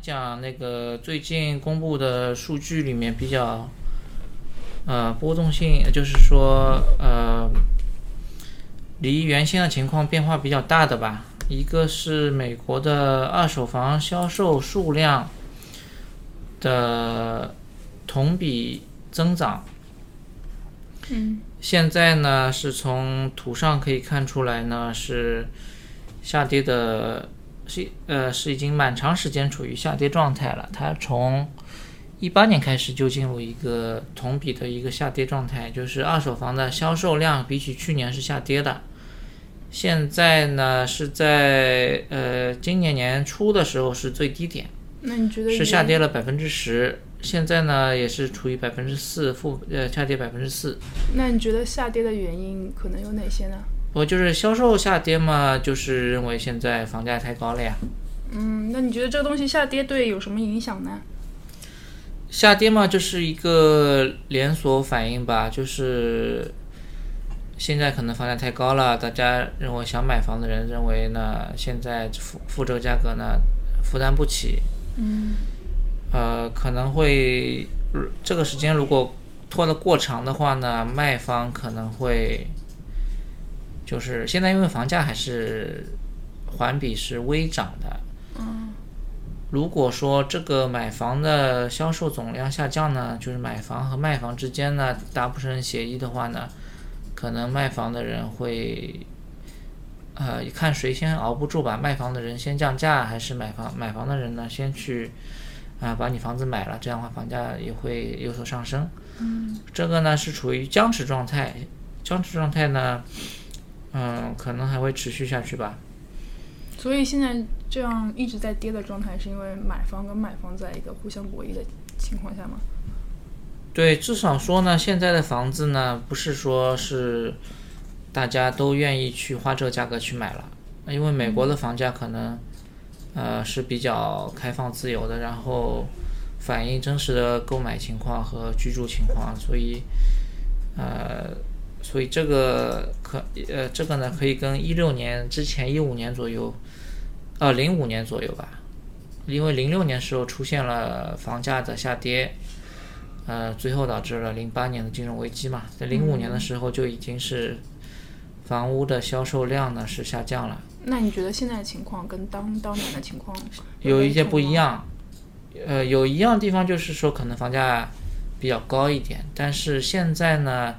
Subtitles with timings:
[0.00, 3.68] 讲那个最近公布的数据里面比较，
[4.86, 7.50] 呃，波动性，就是说，呃，
[9.00, 11.24] 离原先的情况变化比较大的吧。
[11.48, 15.30] 一个是美国的二手房销售数量
[16.60, 17.54] 的
[18.06, 19.64] 同比增长，
[21.10, 25.46] 嗯现在呢是从图上可以看出来呢是
[26.22, 27.28] 下跌的，
[27.66, 30.68] 是呃是已经蛮长时间处于下跌状态了。
[30.72, 31.48] 它从
[32.18, 38.80] 一八年开始就进入一个同比的一个下跌状态，就是二手房的销售量比起去年是下跌的。
[39.70, 44.66] 现在呢是在呃今年年初的时候是最低点，
[45.02, 46.98] 那你觉得是下跌了百分之十。
[47.20, 50.78] 现在呢也是处于百分之四负呃下跌百分之四。
[51.14, 53.56] 那你觉得下跌的原因可能有哪些呢？
[53.96, 57.74] 我就是销售下跌嘛，就是认为现在房价太高了呀。
[58.30, 61.00] 嗯，那你觉得这个东西下跌对有什么影响呢？
[62.28, 66.52] 下跌嘛，就是一个连锁反应吧，就是
[67.56, 73.40] 现在可能房价太高了，大家认为想买房的人认为呢，现在付付这个价格呢
[73.82, 74.60] 负担不起，
[74.98, 75.36] 嗯
[76.12, 77.66] 呃，可能会
[78.22, 79.14] 这个时间如果
[79.48, 82.46] 拖得过长的话呢，卖方可能会
[83.86, 85.86] 就是现在因为房价还是
[86.58, 88.00] 环比是微涨的，
[88.38, 88.74] 嗯
[89.48, 96.48] 如果说这个买房的销售总量下降呢，就是买房和卖房之间呢达不成协议的话呢，
[97.14, 99.06] 可能卖房的人会，
[100.14, 105.12] 呃，看谁先熬不住吧，卖房的人先降价，还是买房买房的人呢先去，
[105.80, 108.90] 啊、把你房子买了，这样的话房价也会有所上升。
[109.20, 111.54] 嗯这个呢是处于僵持状态，
[112.02, 113.00] 僵持状态呢，
[113.98, 115.78] 嗯，可能还会持续下去吧。
[116.76, 121.64] 所以现在这样一直在跌的状态，是因为买方跟卖方在一个互相博弈的
[121.96, 122.58] 情况下吗？
[123.72, 127.32] 对，至少说呢，现在的房子呢，不是说是
[128.12, 130.44] 大家都愿意去花这个价格去买了，
[130.88, 132.38] 因为美国的房价可能，
[133.14, 135.86] 呃，是比较开放自由的，然后
[136.38, 139.82] 反映真实的购买情况和居住情况，所以，
[140.76, 141.36] 呃，
[141.88, 146.52] 所以这个可呃这个呢，可以跟一六年之前一五年左右，
[147.38, 148.48] 呃零五年左右吧，
[149.26, 152.34] 因为零六年时候出现了房价的下跌。
[153.28, 157.58] 呃，最后导致了零八年的金融危机嘛，在零五年的时候就已经是
[158.44, 163.36] 房屋的销售量呢是下降了，那你觉得现在的情况跟当当年的情况
[163.80, 164.52] 有一些不一？
[164.52, 164.84] 样。
[165.66, 167.88] 呃，有一样地方就是说可能房价
[168.38, 170.74] 比较高一点，但是现在呢，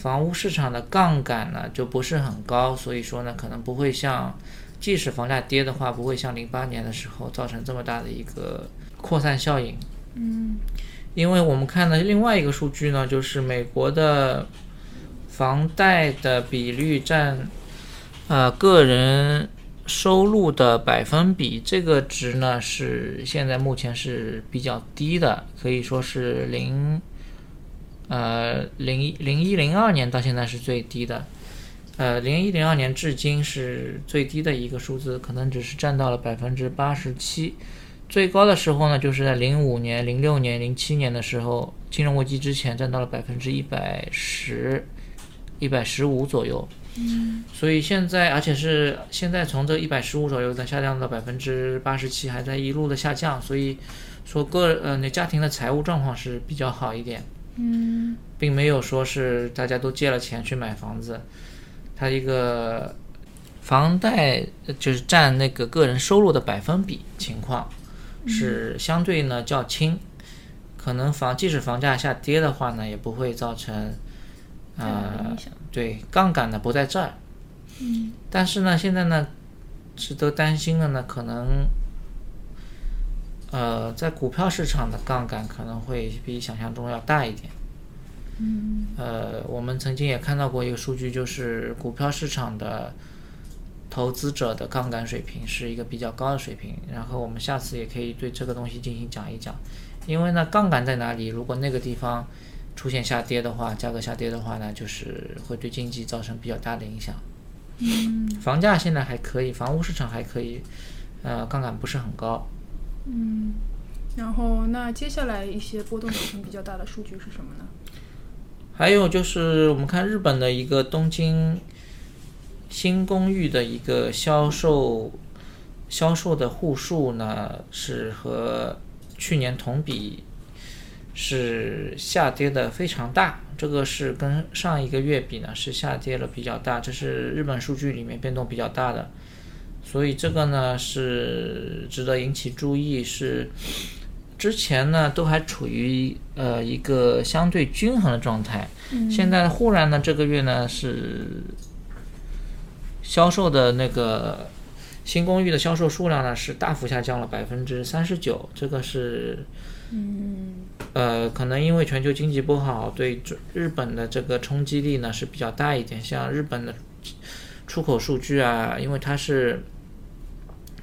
[0.00, 4.34] 房屋市场的杠杆呢就不是很高，所以说呢可能不会像，
[4.80, 8.66] 即使房价跌的话，不会像零八年的时候造成这么大的一个
[8.96, 9.76] 扩散效应。
[10.14, 10.56] 嗯
[11.14, 14.46] 因为我们看的另外一个数据呢，就是美国的
[15.28, 17.48] 房贷的比率占
[18.28, 19.48] 呃个人
[19.86, 27.02] 收入的百分比，这个值呢是现在目前是比较低的，可以说是零
[28.10, 31.24] 呃零一零一零二年到现在是最低的。
[31.96, 37.54] 呃，零一零二年至今是最低的一个数字，可能只是占到了百分之八十七。
[38.08, 44.84] 最高的时候呢，就是在零五年、零六年、零七年的时候，金融危机之前占到了百分之一百十、
[45.58, 46.66] 一百十五左右。
[46.96, 53.40] 嗯所以现在，而且是现在从这一百十五左右再下降到百分之八十七，还在一路的下降。
[53.40, 53.76] 所以
[54.24, 57.22] 说个呃，那家庭的财务状况是比较好一点，
[57.56, 61.20] 嗯并没有说是大家都借了钱去买房子，
[61.94, 62.94] 它一个
[63.60, 67.68] 房贷呃就是占那个个人收入的百分比情况。
[68.26, 69.98] 是相对呢较轻，
[70.76, 73.74] 可能房即使房价下跌的话呢，也不会造成
[74.76, 74.84] 啊
[75.24, 75.36] 呃
[75.72, 77.14] 对杠杆呢不在这儿。
[77.80, 79.26] 嗯但是呢，现在呢，
[79.96, 81.66] 值得担心的呢，可能
[83.50, 87.50] 呃，在股票市场的杠杆可能会比想象中要大一点。
[88.38, 92.92] 嗯呃，我们曾经也看到过一个数据，就是股票市场的
[93.90, 96.74] 投资者的杠杆水平是一个比较高的水平。
[96.90, 99.54] 然后我们下次也可以对这个东西进行讲一讲，
[100.06, 101.26] 因为呢，杠杆在哪里？
[101.26, 102.26] 如果那个地方
[102.76, 107.14] 出现下跌的话，价格下跌的话呢，就是会对经济造成比较大的影响。
[107.78, 110.62] 嗯房价现在还可以，房屋市场还可以，
[111.22, 112.46] 呃，杠杆不是很高。
[113.06, 113.54] 嗯，
[114.16, 117.66] 然后那接下来一些波动水平比较大的数据是什么呢？
[118.72, 121.60] 还有就是我们看日本的一个东京
[122.68, 125.12] 新公寓的一个销售
[125.88, 128.76] 销售的户数呢，是和
[129.18, 130.22] 去年同比
[131.12, 139.10] 是下跌的非常大，这个是跟上一个月比呢是下跌了比较大，这是日本数据里面变动比较大的，
[139.84, 143.50] 所以这个呢是值得引起注意，是
[144.38, 148.68] 之前呢都还处于呃一个相对均衡的状态，
[149.10, 151.42] 现在忽然呢这个月呢是
[153.02, 154.48] 销售的那个
[155.04, 159.44] 新公寓的销售数量呢是大幅下降了百分之三十九，这个是
[159.90, 160.54] 嗯。
[160.92, 163.22] 呃可能因为全球经济不好，对
[163.54, 166.02] 日本的这个冲击力呢是比较大一点。
[166.02, 166.74] 像日本的
[167.70, 169.62] 出口数据啊，因为它是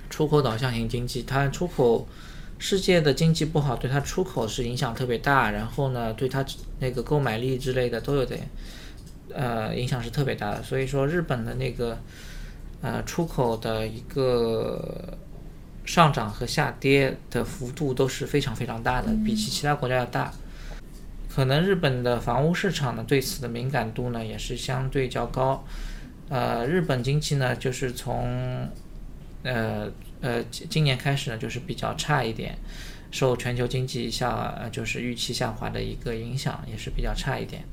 [0.10, 2.08] 出口导向型经济，它出口
[2.60, 6.46] 世界的经济不好，对它出口是影响特别大，然后呢，对它
[6.80, 8.48] 那个购买力之类的都有点
[9.34, 10.64] 呃影响是特别大的。
[10.64, 12.00] 所以说日本的那个
[12.82, 15.18] 呃出口的一个
[15.84, 20.32] 上涨和下跌的幅度都是非常非常大的，比起其他国家要大。
[21.36, 25.66] 可能日本的房屋市场呢对此的敏感度呢也是相对较高。
[26.30, 28.70] 呃，日本经济呢就是从
[29.44, 29.90] 呃
[30.22, 32.58] 呃今今年开始呢就是比较差一点，
[33.12, 37.64] 受全球经济下呃就是预期下滑的一个影响，也是比较差一点。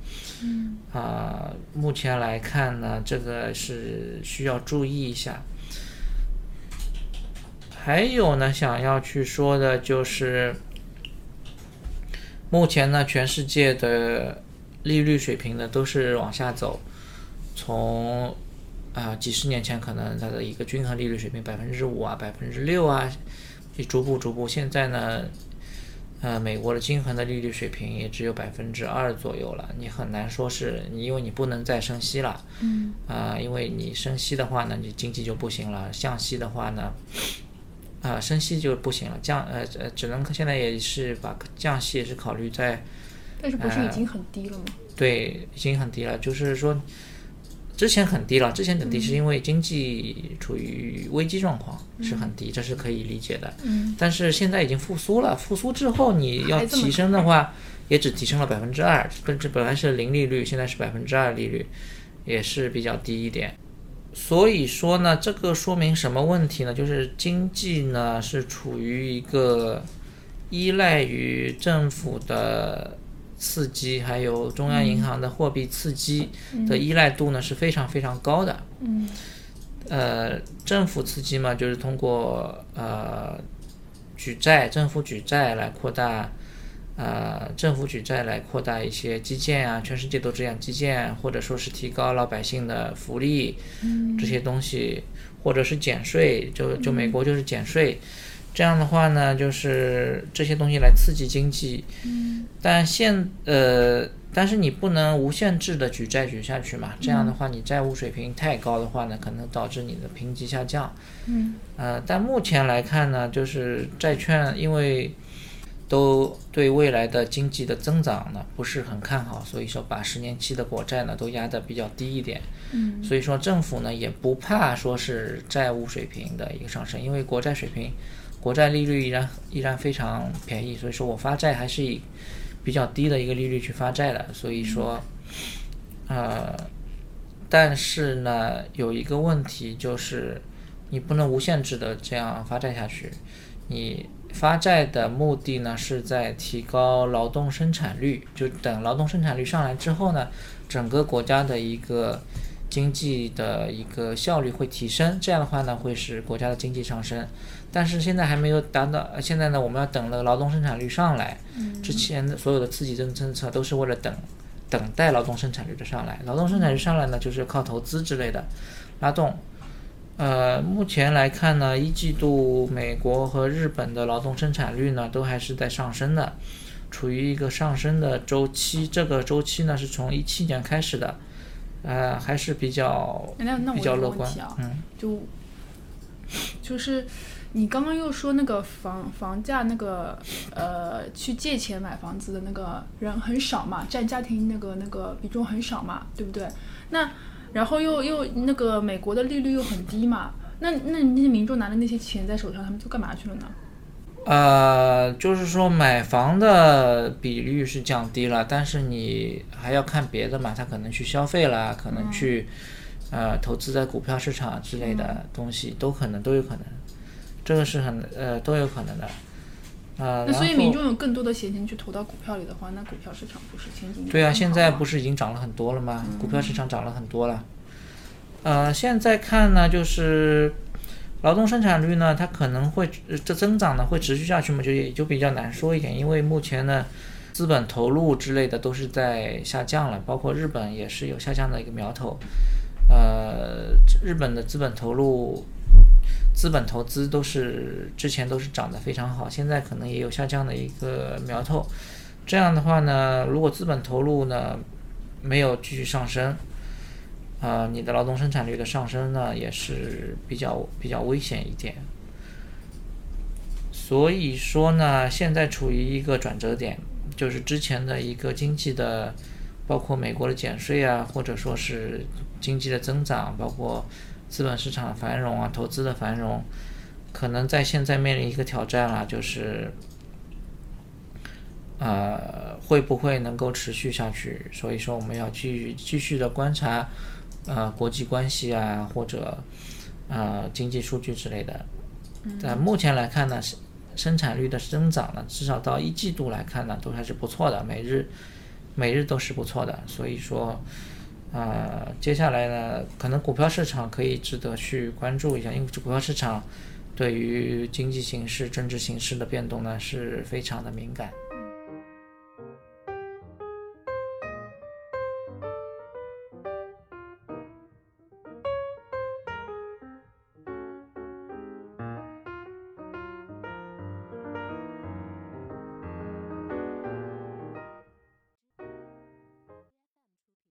[0.42, 5.42] 嗯啊、目前来看呢，这个是需要注意一下。
[7.76, 10.54] 还有呢，想要去说的就是，
[12.50, 14.42] 目前呢，全世界的
[14.84, 16.80] 利率水平呢都是往下走，
[17.54, 18.34] 从
[18.94, 23.10] 啊、几十年前可能它的一个均衡利率水平百分之五啊、百分之六啊，
[23.76, 25.24] 就逐步逐步，现在呢，
[26.20, 36.92] 呃，美国的均衡的利率水平也只有百分之二左右了，你很难说是你，因为你不能再升息了，嗯啊、因为你升息的话呢，你经济就不行了；降息的话呢，
[38.00, 39.18] 啊、升息就不行了。
[39.20, 42.84] 降呃呃，只能现在也是把降息也是考虑在
[43.42, 44.64] 但是不是已经很低了吗？
[44.96, 46.80] 对已经很低了，就是说
[47.76, 53.52] 之前很低了，之前很低是因为经济处于危机状况，是很低，这是可以理解的。
[53.64, 57.52] 嗯但是现在已经复苏了，复苏之后你要提升的话，
[57.88, 61.66] 也只提升了百分之二，本这本来是零利率，现在是百分之二利率，
[62.24, 63.54] 也是比较低一点。
[64.12, 66.72] 所以说呢，这个说明什么问题呢？
[66.72, 69.84] 就是经济呢是处于一个
[70.50, 72.96] 依赖于政府的
[73.44, 76.30] 刺激，还有中央银行的货币刺激
[76.66, 78.62] 的依赖度呢是非常非常高的。
[78.80, 79.06] 嗯。
[79.90, 83.38] 呃，政府刺激嘛，就是通过呃
[84.16, 86.32] 举债，政府举债来扩大，
[86.96, 93.58] 呃，政府举债来扩大一些基建啊，全世界都这样，基建或者说是提高老百姓的福利，
[94.18, 95.04] 这些东西，
[95.42, 98.00] 或者是减税，就就美国就是减税，
[98.54, 101.84] 这样的话呢，就是这些东西来刺激经济，
[102.62, 110.94] 但现呃，但是你不能无限制的举债举下去嘛，这样的话，你债务水平太高的话呢，可能导致你的评级下降。
[111.26, 115.12] 嗯呃，但目前来看呢，就是债券因为
[115.86, 122.40] 都对未来的经济的增长呢不是很看好，所以说把十年期的国债呢都压得比较低一点。
[122.72, 127.92] 嗯所以说政府呢也不怕说是债务水平的一个上升，因为国债水平、
[128.44, 131.98] 国债利率依然依然非常便宜，所以说我发债还是以
[132.62, 134.26] 比较低的一个利率去发债的。
[134.34, 135.00] 所以说，
[136.08, 136.54] 呃，
[137.48, 140.42] 但是呢有一个问题就是
[140.90, 143.10] 你不能无限制的这样发债下去，
[143.68, 144.06] 你。
[144.34, 148.26] 发债的目的呢，是在提高劳动生产率。
[148.34, 150.26] 就等劳动生产率上来之后呢，
[150.68, 152.20] 整个国家的一个
[152.74, 157.24] 经济的一个效率会提升，这样的话呢，会使国家的经济上升。
[157.70, 161.38] 但是现在还没有达到，呃现在呢，我们要等那个劳动生产率上来，
[161.84, 164.12] 之前的所有的刺激政政策都是为了等
[164.68, 166.18] 等待劳动生产率的上来。
[166.24, 168.44] 劳动生产率上来呢，就是靠投资之类的
[168.98, 169.38] 拉动。
[170.16, 176.32] 呃，目前来看呢，一季度美国和日本的劳动生产率呢，都还是在上升的，
[176.90, 178.88] 处于一个上升的周期。
[178.88, 181.16] 这个周期呢，是从一七年开始的，
[181.84, 185.20] 呃，还是比较那那我比较乐观有个问题啊，嗯，就
[186.62, 187.06] 就是
[187.52, 190.18] 你刚刚又说那个房房价那个
[190.54, 196.48] 呃去借钱买房子的那个人很少嘛，占家庭那个那个比重很少嘛，对不对？
[196.90, 197.10] 那
[197.52, 203.46] 然后又又那个美国的利率又很低嘛，那那那些民众拿着那些钱在手上，他们都干嘛去了呢？
[204.26, 212.48] 呃，就是说买房的比率是降低了，但是你还要看别的嘛，他可能去消费啦，可能去、
[213.10, 216.60] 呃投资在股票市场之类的东西，都可能都有可能，
[217.44, 219.08] 这个是很呃都有可能的。
[219.96, 226.04] 呃，那所以民众有更多的闲钱去投到股票里的话，那股票市场不是前景对啊，现在不是是已经涨了很多了吗？
[226.18, 227.44] 股票市场涨了很多了。
[228.42, 230.52] 呃，现在看呢，就是
[231.24, 232.86] 劳动生产率呢，它可能会
[233.24, 236.84] 这增长呢会持续下去嘛，就也就比较难说一点，因为目前呢，
[237.32, 242.20] 资本投入之类的都是在下降了，包括日本也是有下降的一个苗头。
[242.90, 245.42] 呃，日本的资本投入、
[246.34, 251.66] 资本投资都是之前都是涨得非常好，现在可能也有下降的一个苗头。
[252.26, 254.58] 这样的话呢，如果资本投入呢
[255.22, 256.36] 没有继续上升，
[257.44, 261.74] 呃，你的劳动生产率的上升呢也是比较比较危险一点。
[263.70, 266.78] 所以说呢，现在处于一个转折点，
[267.14, 269.14] 就是之前的一个经济的，
[269.66, 272.06] 包括美国的减税啊，或者说是
[272.40, 273.84] 经济的增长，包括
[274.30, 276.42] 资本市场繁荣啊，投资的繁荣，
[277.12, 279.70] 可能在现在面临一个挑战了，就是
[281.78, 284.46] 呃，会不会能够持续下去？
[284.50, 286.88] 所以说，我们要继续继续的观察，
[287.46, 289.36] 呃，国际关系啊，或者
[290.08, 291.64] 呃经济数据之类的。
[292.40, 293.58] 但目前来看呢，生
[293.96, 298.08] 生产率的增长呢，至少到一季度来看呢，都还是不错的，每日
[298.74, 299.78] 每日都是不错的。
[299.86, 300.58] 所以说，
[301.32, 306.42] 呃，接下来呢，可能股票市场可以值得去关注一下，因为股票市场
[306.96, 311.10] 对于经济形势、政治形势的变动呢是非常的敏感。